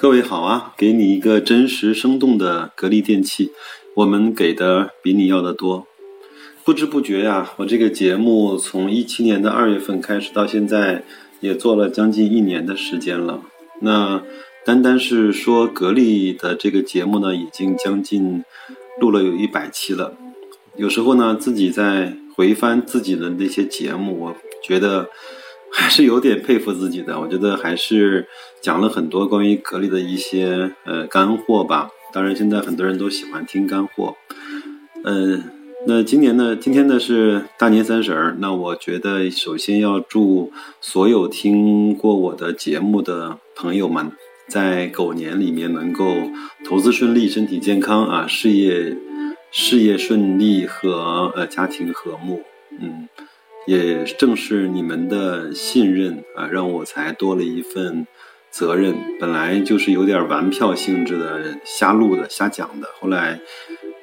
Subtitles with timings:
[0.00, 3.52] 各位好啊，给你一个真实生动的格力电器，
[3.94, 5.86] 我们给的比你要的多。
[6.64, 11.04] 不知不觉呀，我这个节目从一七年的二月份开始到现在，
[11.40, 13.42] 也做了将近一年的时间了。
[13.82, 14.22] 那
[14.64, 18.42] 单单是说格力的这个节目呢，已经将近
[18.98, 20.16] 录了有一百期了。
[20.76, 25.10] 有时候呢，自己在回翻自己的那些节目，我觉得。
[25.72, 28.26] 还是有点佩服自己的，我觉得还是
[28.60, 31.88] 讲了很多关于格力的一些呃干货吧。
[32.12, 34.16] 当然，现在很多人都喜欢听干货。
[35.04, 35.44] 嗯，
[35.86, 44.10] 那今年呢，今天呢是大年三十儿，那我觉得首先要祝所有听过我的节目的朋友们，
[44.48, 46.16] 在狗年里面能够
[46.64, 48.96] 投资顺利、身体健康啊，事业
[49.52, 52.42] 事业顺利和呃家庭和睦。
[52.80, 53.08] 嗯。
[53.66, 58.06] 也正是你们的信任啊，让我才多了一份
[58.50, 58.94] 责任。
[59.20, 62.88] 本来就是有点玩票性质的，瞎录的、瞎讲的。
[62.98, 63.40] 后来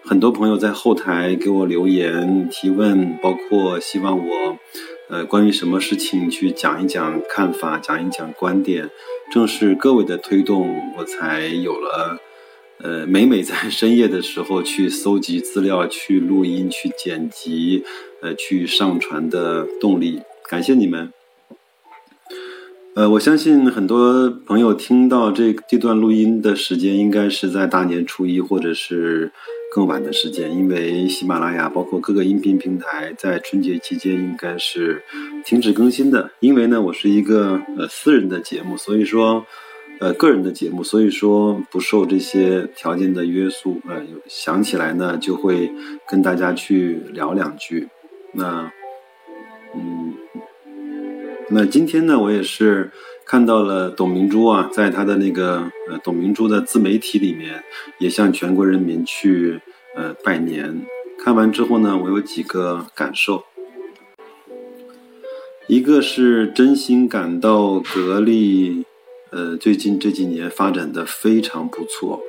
[0.03, 4.57] 很多朋友在后台给我留言提问，包括希望我
[5.09, 8.89] 呃关于什么事情去讲一讲看法，讲一讲观点。
[9.31, 12.19] 正是各位的推动，我才有了。
[12.79, 17.83] 呃，每每在深夜的时候去搜集资料、去录音、去剪辑，
[18.21, 21.11] 呃，去上传的动力，感谢你们。
[22.95, 29.31] 呃，我相信很多朋友听到这这段录音的时间，应该是在大年初一或者是
[29.73, 35.03] 更晚的时间，因为喜马拉雅包括各个音频平台在春节期间应该是
[35.45, 36.31] 停止更新的。
[36.39, 39.45] 因为呢，我是一个呃私人的节目，所以说。
[39.99, 43.81] 呃，个人的节目，所以说不受这些条件的约束。
[43.89, 45.71] 呃，想起来呢，就会
[46.07, 47.87] 跟大家去聊两句。
[48.37, 48.71] 那，
[49.75, 50.13] 嗯，
[51.49, 52.91] 那今天呢，我也是
[53.25, 57.63] 看到了董明珠啊，在他的那个呃董明珠的自媒体里面，
[57.97, 59.59] 也向全国人民去
[59.95, 60.85] 呃拜年。
[61.19, 63.43] 看完之后呢，我有几个感受，
[65.67, 68.85] 一个是真心感到格力。
[69.29, 72.21] 呃，最近这几年发展的非常不错。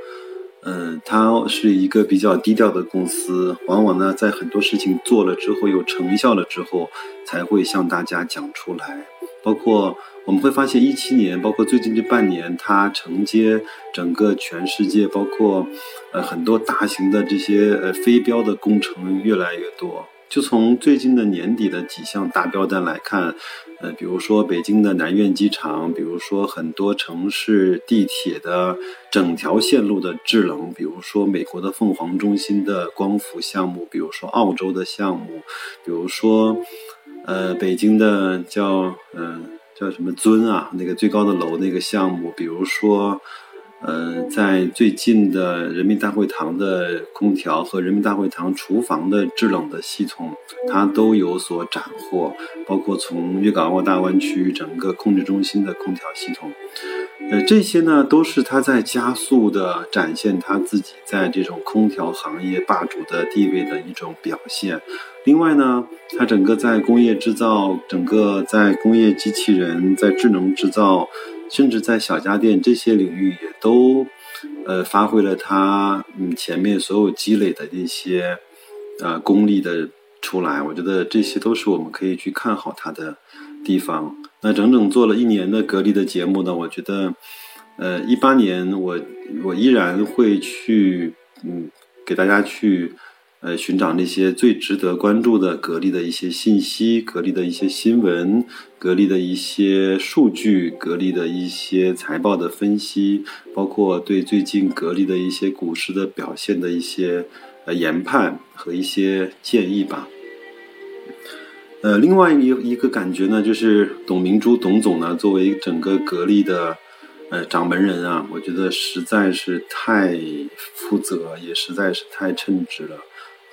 [0.62, 6.90] 嗯，它是一个比较低调的公司，往往呢，在很多事情做了之后，有成效了之后，
[7.24, 9.06] 才会向大家讲出来。
[9.42, 13.62] 包括我们会发现，一七年，包括最近这半年，它承接
[13.94, 15.66] 整个全世界，包括
[16.12, 20.08] 呃很多大型的这些呃非标的工程越来越多。
[20.28, 23.34] 就从最近的年底的几项大标单来看，
[23.80, 28.76] 呃，比如说北京的南苑机场，比如说很多城市地铁的
[29.10, 35.42] 整条线路的制冷，比如说美国的凤凰中心的光伏项目，比如说澳洲的项目，
[35.84, 36.58] 比如说，
[37.24, 43.20] 呃，北京的叫嗯叫什么尊啊，那个最高的楼那个项目，比如说。
[43.80, 50.32] 呃，在最近的人民大会堂的空调和人民大会堂厨房的制冷的系统，
[50.68, 52.34] 它都有所斩获，
[52.66, 56.50] 包括从粤港澳大湾区整个控制中心的空调系统，
[57.30, 64.80] 呃，这些呢都是它在加速的展现它自己在这种空调行业霸主的地位的一种表现。
[65.24, 65.86] 另外呢，
[66.18, 71.08] 它整个在工业制造，整个在工业机器人，在智能制造。
[71.50, 74.06] 甚至在小家电这些领域也都，
[74.66, 78.38] 呃，发挥了它嗯前面所有积累的这些，
[79.00, 79.88] 呃功力的
[80.20, 80.62] 出来。
[80.62, 83.16] 我觉得这些都是我们可以去看好它的
[83.64, 84.14] 地方。
[84.42, 87.14] 那整整做了一年的格力的节目呢，我觉得，
[87.76, 89.00] 呃，一八年我
[89.44, 91.70] 我依然会去嗯
[92.06, 92.94] 给大家去。
[93.40, 98.44] 呃，寻找那些最值得关注的格力的一些信息、格力的一些新闻、
[98.80, 107.26] 格力的一些数据、格力的一些财报的分析，包括对最近格力的一些股市的表现的一些
[107.64, 110.08] 呃研判和一些建议吧。
[111.82, 116.76] 呃，另外一一个感觉呢，就是董明珠董总呢，作为整个格力的
[117.30, 120.18] 呃掌门人啊，我觉得实在是太
[120.74, 122.96] 负责，也实在是太称职了。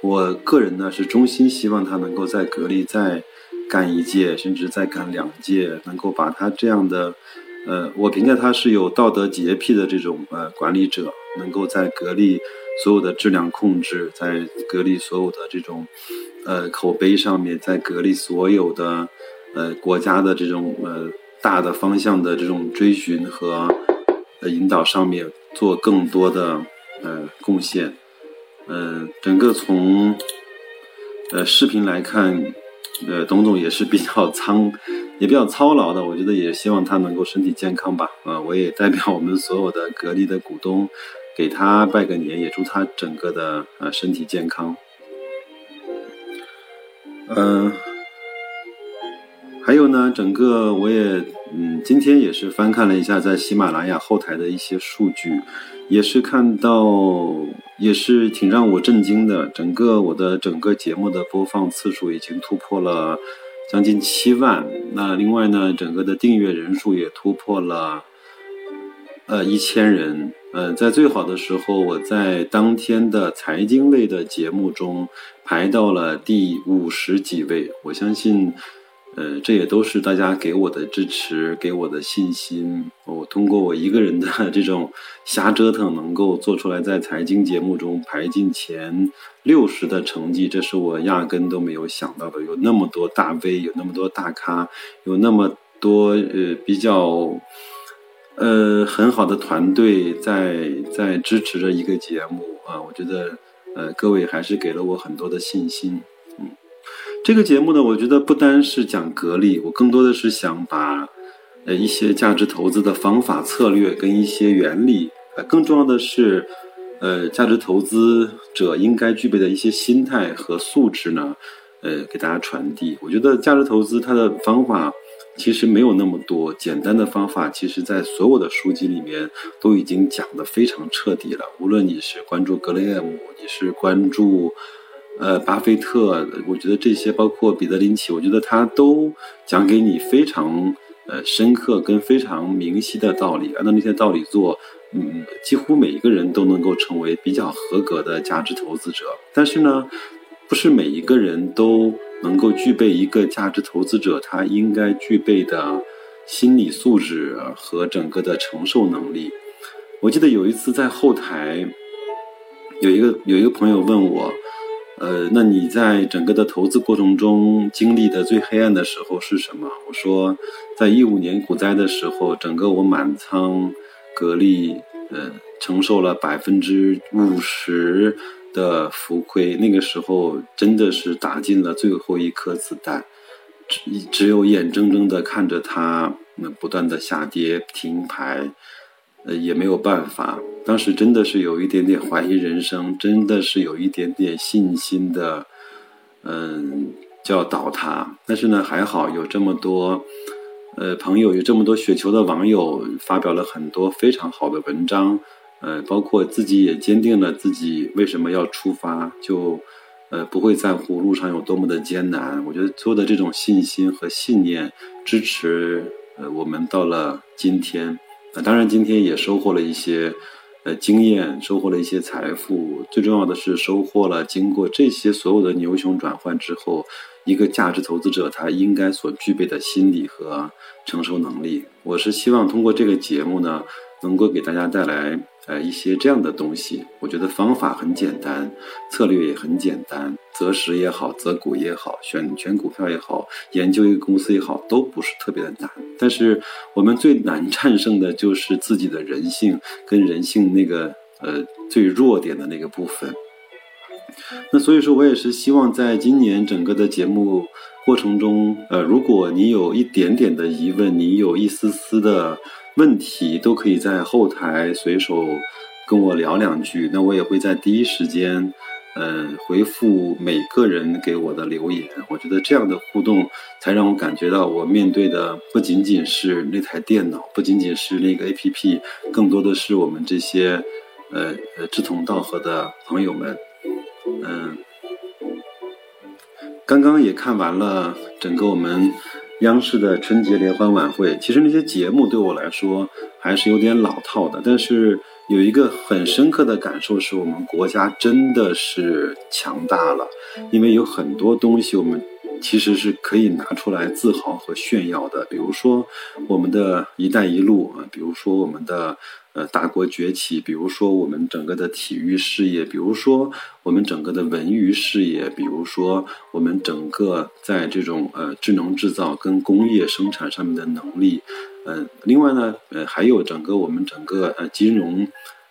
[0.01, 3.23] 我个人呢是衷心希望他能够在格力再
[3.69, 7.15] 干一届，甚至再干两届，能够把他这样的，
[7.65, 12.39] 呃，我评价他是有道德洁癖的这种呃管理者，能够在格力
[12.83, 15.87] 所有的质量控制，在格力所有的这种
[16.45, 19.09] 呃口碑上面，在格力所有的
[19.55, 21.09] 呃国家的这种呃
[21.41, 23.73] 大的方向的这种追寻和
[24.43, 26.61] 引导上面做更多的
[27.01, 27.95] 呃贡献。
[28.67, 30.15] 嗯，整个从
[31.31, 32.53] 呃视频来看，
[33.07, 34.71] 呃，董总也是比较苍，
[35.19, 36.03] 也比较操劳的。
[36.03, 38.09] 我觉得也希望他能够身体健康吧。
[38.23, 40.89] 呃，我也代表我们所有的格力的股东，
[41.37, 44.75] 给他拜个年，也祝他整个的呃身体健康。
[47.27, 47.71] 嗯，
[49.63, 51.23] 还有呢，整个我也
[51.53, 55.39] 嗯，今天也是翻看了一下在喜马拉雅后台的一些数据，
[55.87, 57.35] 也是看到。
[57.77, 63.17] 也是挺让我震惊的，整个我的整个节目的播放次数已经突破了
[63.71, 64.65] 将近七万。
[64.93, 68.03] 那另外呢，整个的订阅人数也突破了
[69.25, 70.33] 呃一千人。
[70.53, 75.09] 呃，在最好的时候，我在当天的财经类的节目中
[75.43, 77.71] 排到了第五十几位。
[77.83, 78.53] 我相信。
[79.15, 82.91] 呃，这也都是大家给我的支持，给我的信心。
[83.05, 84.91] 我通过我一个人的 这种
[85.23, 89.09] 瞎折腾，能够做出来在财经节目中排进前
[89.43, 92.41] 六十的成绩，这是我压根都没有想到的。
[92.41, 94.67] 有那么多大 V，有那么多大咖，
[95.05, 97.39] 有那么多呃比较
[98.35, 103.37] 呃很好的团队在在支持着一个节目啊，我觉得
[103.77, 106.01] 呃各位还是给了我很多的信心。
[107.25, 111.09] 这个节目呢，我觉得不单是讲格力，我更多的是想把，
[111.65, 116.47] 呃，一些价值投资的方法策略跟一些原理，呃，更重要的是，
[116.99, 121.35] 呃，价值投资者应该具备的一些心态和素质呢，
[121.81, 122.95] 呃，给大家传递。
[123.01, 124.93] 我觉得价值投资它的方法
[125.35, 131.43] 其实没有那么多，简单的方法，其实在所有的书籍里面都已经讲得非常彻底了。
[131.59, 134.53] 无论你是关注格雷厄姆，你是关注。
[135.17, 139.13] 呃，巴菲特，我觉得这些包括彼得林奇，我觉得他都
[139.45, 140.75] 讲给你非常
[141.07, 144.59] 呃深刻跟非常明晰的道理，按照那些道理做，
[144.91, 149.05] 嗯，几乎每一个人都能够成为比较合格的价值投资者。
[149.33, 149.87] 但是呢，
[150.49, 155.81] 不是每一个人都能够具备一个价值投资者他应该具备的
[156.27, 159.31] 心理素质和整个的承受能力。
[160.01, 161.65] 我记得有一次在后台，
[162.81, 164.33] 有一个有一个朋友问我。
[164.97, 169.69] 呃，那你在整个的投资过程中经历的最黑暗的时候是什么？
[169.87, 170.37] 我说，
[170.77, 173.73] 在一五年股灾的时候，整个我满仓
[174.15, 174.77] 格力，
[175.09, 178.17] 呃，承受了百分之五十
[178.53, 179.57] 的浮亏。
[179.57, 183.03] 那个时候真的是打进了最后一颗子弹，
[183.67, 188.51] 只只有眼睁睁的看着它那不断的下跌停牌。
[189.25, 190.39] 呃，也没有办法。
[190.65, 195.45] 当时真的是有一点点怀疑人生，真的是有一点点信心的，
[196.23, 196.93] 嗯，
[197.23, 198.17] 就要倒塌。
[198.25, 200.03] 但是呢，还好有这么多，
[200.75, 205.19] 呃，朋友，有这么多雪球的网友，发表了很多非常好的文章，
[205.61, 209.59] 呃，包括自己也坚定了自己为什么要出发，就，
[210.09, 212.43] 呃，不会在乎路上有多么的艰难。
[212.47, 214.73] 我觉得所有的这种信心和信念
[215.05, 217.99] 支持，呃，我们到了今天。
[218.35, 220.13] 那当然，今天也收获了一些，
[220.63, 222.85] 呃，经验，收获了一些财富。
[222.91, 226.85] 最重要的是，收获了经过这些所有的牛熊转换之后，
[227.23, 230.51] 一个价值投资者他应该所具备的心理和
[230.85, 231.65] 承受能力。
[231.83, 233.63] 我是希望通过这个节目呢。
[234.03, 235.17] 能够给大家带来
[235.47, 238.51] 呃一些这样的东西，我觉得方法很简单，
[238.91, 245.69] 策略也很简单，择时也好，择股也好，选选股票也好，研究一个公司也好，都不是特别的难。
[245.99, 246.41] 但是
[246.73, 253.13] 我们最难战胜的就是自己的人性跟人性那个呃最弱点的那个部分。
[254.51, 257.45] 那所以说我也是希望在今年整个的节目
[257.85, 262.39] 过程中，呃，如果你有一点点的疑问，你有一丝丝的。
[262.75, 265.25] 问题都可以在后台随手
[265.87, 268.53] 跟我聊两句，那我也会在第一时间，
[268.95, 271.87] 嗯，回复每个人给我的留言。
[272.09, 273.29] 我觉得这样的互动
[273.61, 278.81] 才让我感觉到我面对的不仅仅是那台电脑，不仅仅是那个 APP，
[279.13, 280.61] 更多的是我们这些
[281.11, 281.33] 呃
[281.71, 283.37] 志同道合的朋友们。
[284.23, 284.57] 嗯，
[286.65, 288.93] 刚刚也看完了整个我们。
[289.45, 294.41] 央视的春节联欢晚会，其实那些节目对我来说还是有点老套的。
[294.43, 294.99] 但是
[295.29, 300.07] 有一个很深刻的感受，是我们国家真的是强大了，
[300.49, 302.03] 因为有很多东西我们
[302.41, 305.27] 其实是可以拿出来自豪和炫耀的。
[305.29, 305.85] 比如说
[306.27, 308.97] 我们的一带一路啊，比如说我们的。
[309.35, 313.29] 呃，大国崛起，比如说我们整个的体育事业，比如说
[313.63, 321.21] 我们整个的文娱事业，比如说我们整个在这种呃智能制造跟工业生产上面的能力，
[321.65, 325.05] 嗯，另外呢，呃，还有整个我们整个呃金融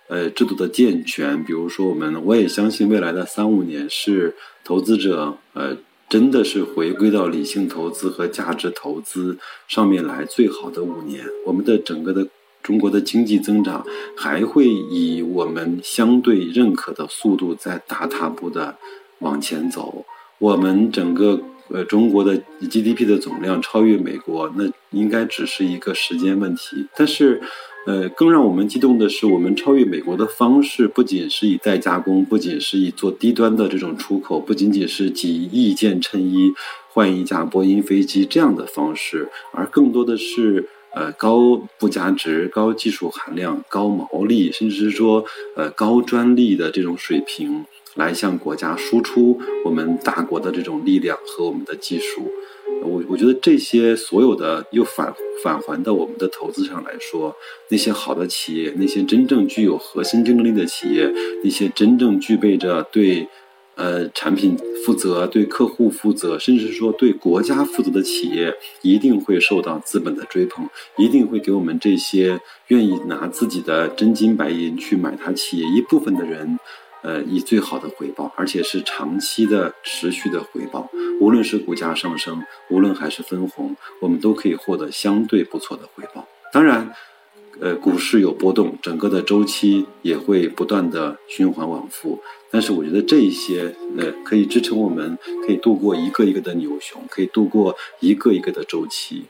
[0.09, 5.77] 呃制度的健全，比如说我们，我也相信未来的三五年是投资者呃。
[6.07, 11.25] 真的是回归到理性投资和价值投资上面来最好的五年。
[11.47, 12.29] 我们的整个的
[12.65, 18.77] 中国的经济增长还会以我们相对认可的速度在大踏步的
[19.21, 20.05] 往前走。
[20.39, 26.89] 我们整个呃中国的 GDP 的总量超越美国，那应该只是一个时间问题。
[26.97, 27.41] 但是。
[27.87, 36.55] 呃，更让我们激动的是，我们超越美国的方式不仅是以代加工，不仅是以做低端的这种出口，不仅仅是几亿件衬衣
[36.89, 45.25] 换一架波音飞机这样的方式，而更多的是呃高附加值、高技术含量、高毛利，甚至是说
[45.57, 52.31] 呃高专利的这种水平，来向国家输出我们大国的这种力量和我们的技术。
[52.83, 57.35] 我我觉得这些所有的又返返还到我们的投资上来说，
[57.69, 61.11] 那些好的企业，那些真正具有核心竞争力的企业，
[61.43, 63.29] 那些真正具备着对，
[63.77, 76.59] 呃产品负责、对客户负责，甚至说对国家负责的企业，一定会受到资本的追捧，一定会给我们这些愿意拿自己的真金白银去买它企业一部分的人。
[77.07, 80.89] 呃，以最好的回报，而且是长期的、持续的回报。
[81.21, 86.27] 无论是股价上升，无论还是分红，我们都可以获得相对不错的回报。
[86.51, 86.95] 当然，
[87.61, 92.21] 呃，股市有波动，整个的周期也会不断的循环往复。
[92.51, 99.25] 但是，我觉得这一些，呃，可以支撑我们，可以度过一个一个的牛熊，可以度过一个一个的周期。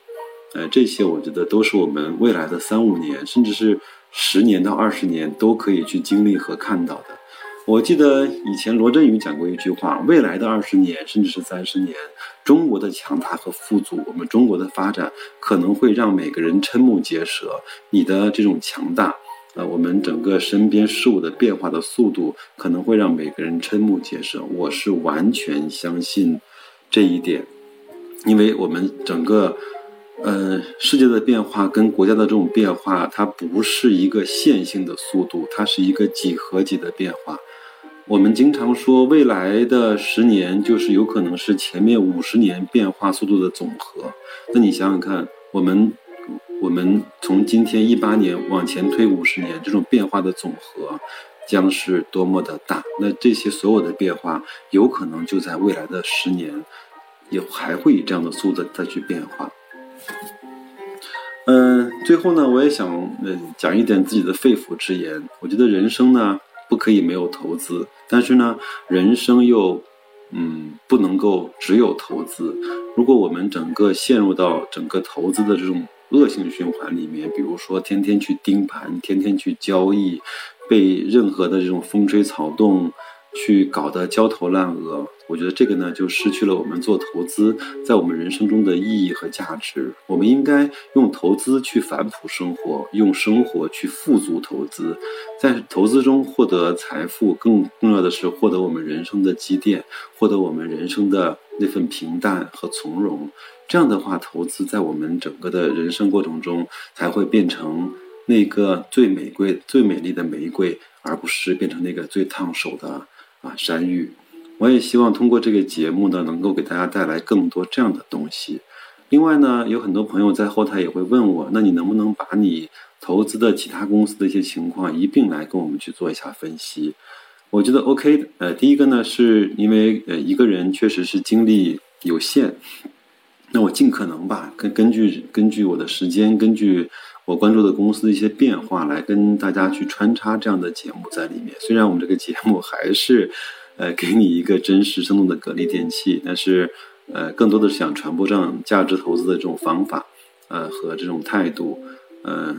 [0.54, 7.19] 呃，这些我觉得都是我们未来的三五年，甚至是十年到二十年都可以去经历和看到的。
[7.66, 11.97] 我记得以前罗振宇讲过一句话：未来的二十年，甚至是三十年，
[12.44, 17.62] 中国的强大和富足，我们中国的发展可能会让每个人瞠目结舌。
[17.88, 19.16] 你的这种强大，
[19.54, 24.42] 呃，我们整个身边事物的变化的速度，可能会让每个人瞠目结舌。
[24.52, 26.42] 我是完全相信
[26.90, 27.47] 这一点，
[28.26, 29.56] 因为我们整个。
[30.23, 37.37] 呃，世界的变化跟国家的这种变化，它不是一个线性的速度，它是一个几何级的变化。
[38.06, 44.12] 我们经常说，未来的十年就是有可能是前面五十年变化速度的总和。
[44.52, 45.90] 那你想想看，我们
[46.61, 51.00] 我们从今天一八年往前推五十年，这种变化的总和
[51.49, 52.82] 将是多么的大？
[53.00, 56.62] 那这些所有的变化，有可能就在未来的十年，
[57.30, 59.50] 也还会以这样的速度再去变化。
[61.46, 62.87] 嗯，最后呢，我也想
[63.23, 65.26] 嗯讲一点自己的肺腑之言。
[65.40, 69.83] 我觉得人生呢不可以没有投资，但是呢，人生又
[70.30, 72.56] 嗯不能够只有投资。
[72.97, 80.21] 如果我们整个陷入到整个投资的这种恶性循环里面，比如说天天去盯盘，天天去交易，
[80.68, 82.92] 被任何的这种风吹草动。
[83.35, 89.93] 去搞得焦头烂额，我觉得这个呢就失去了我们做投资在我们人生中的意义和价值。
[90.07, 94.97] 我们应该用投资去反哺生活，用生活去富足投资，
[95.41, 99.85] 在投资中获得财富，更重要的是获得我们人生的积淀，
[100.17, 103.31] 获得我们人生的那份平淡和从容。
[103.67, 107.93] 这样的话，投资在我们整个的人生过程中才会变成
[108.26, 113.07] 那个最玫瑰、最美丽的玫瑰，而不是变成那个最烫手的。
[113.44, 114.10] 啊，山芋，
[114.56, 118.60] 我也希望通过这个节目呢，能够给大家带来更多这样的东西。
[119.10, 122.70] 另外呢，有很多朋友在后台也会问我，那你能不能把你
[123.00, 126.94] 投资的其他公司的一些情况一并来跟我们去做一下分析？
[127.50, 128.28] 我觉得 OK 的。
[128.38, 132.54] 呃，第一个呢，是因为呃一个人确实是精力有限，
[133.52, 136.90] 那我尽可能吧，根根据根据我的时间，根据。
[137.26, 141.54] 我关注的公司的一些变化，来跟大家去穿插这样的节目在里面。
[141.59, 143.31] 虽然我们这个节目还是，
[143.76, 146.71] 呃，给你一个真实生动的格力电器，但是，
[147.12, 150.04] 呃，更多的是想传播这样价值投资的这种方法，
[150.49, 151.83] 呃，和这种态度。
[152.25, 152.59] 嗯，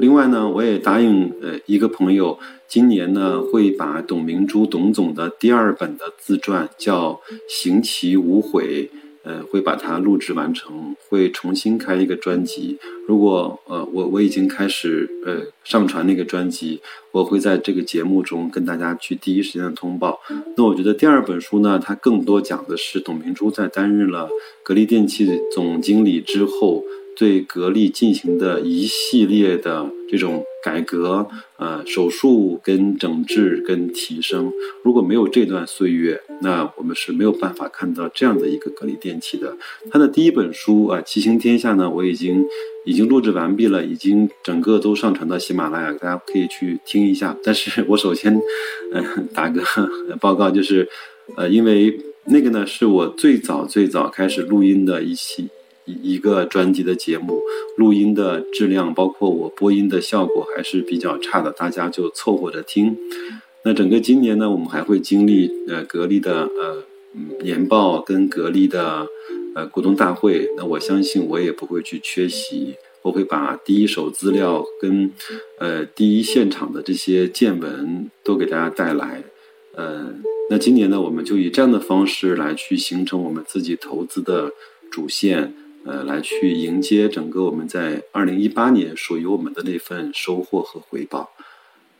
[0.00, 7.12] 另外呢，我也答应呃一个朋友，今年呢会把董明珠董总的第二本的自传叫
[7.48, 8.90] 《行其无悔》。
[9.24, 12.78] 呃，会把它录制完成，会重新开一个专辑。
[13.08, 20.20] 如果呃，我我已经开始呃上传那个专辑，我会在这个节目中跟大家去第一时间的通报。
[20.56, 24.28] 那我觉得第二本书呢，它更多讲的是董明珠在担任了
[24.62, 26.84] 格力电器总经理之后。
[27.16, 34.52] 对格力进行的一系列的这种改革，呃，手术跟整治跟提升，
[34.82, 39.56] 如果没有这段岁月，那我们是没有办法看到这样的一个格力电器的。
[39.90, 42.44] 它的第一本书啊，《骑行天下》呢，我已经
[42.84, 47.36] 已经录制完毕了，已经整个都上传到喜马拉雅，大家可以去听一下。
[47.42, 48.40] 但是我首先，
[48.92, 49.62] 嗯，打个
[50.20, 50.88] 报告，就是，
[51.36, 51.98] 呃，因为。
[52.26, 55.46] 那个呢是我最早最早开始录音的一期
[55.86, 57.40] 一一个专辑的节目，
[57.76, 62.96] 录音的质量包括我播音的效果还是比较差的，大家就凑合着听。
[63.64, 66.84] 那整个今年呢，我们还会经历呃格力的呃
[67.42, 69.06] 年报跟格力的
[69.54, 75.10] 呃股东大会，那我相信我也不会去缺席，我会把第一手资料跟
[75.58, 79.24] 呃第一现场的这些见闻都给大家带来。
[79.74, 80.14] 呃，
[80.50, 84.52] 那今年呢，我们就以这样的方式来去形成我们自己投资的
[84.90, 91.30] 主线，呃，来去迎接整个我们在二零一八年属于我们的那份收获和回报。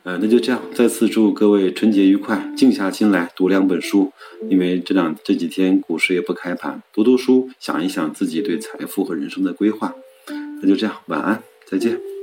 [0.03, 4.11] 呃，那就这样，再次祝各位春节愉快，静下心来读两本书，
[4.49, 9.95] 因为这两这几天股市也不开盘，读读书，想一想自己对财富和人生的规划。
[10.61, 12.14] 那就这样，晚安，再见。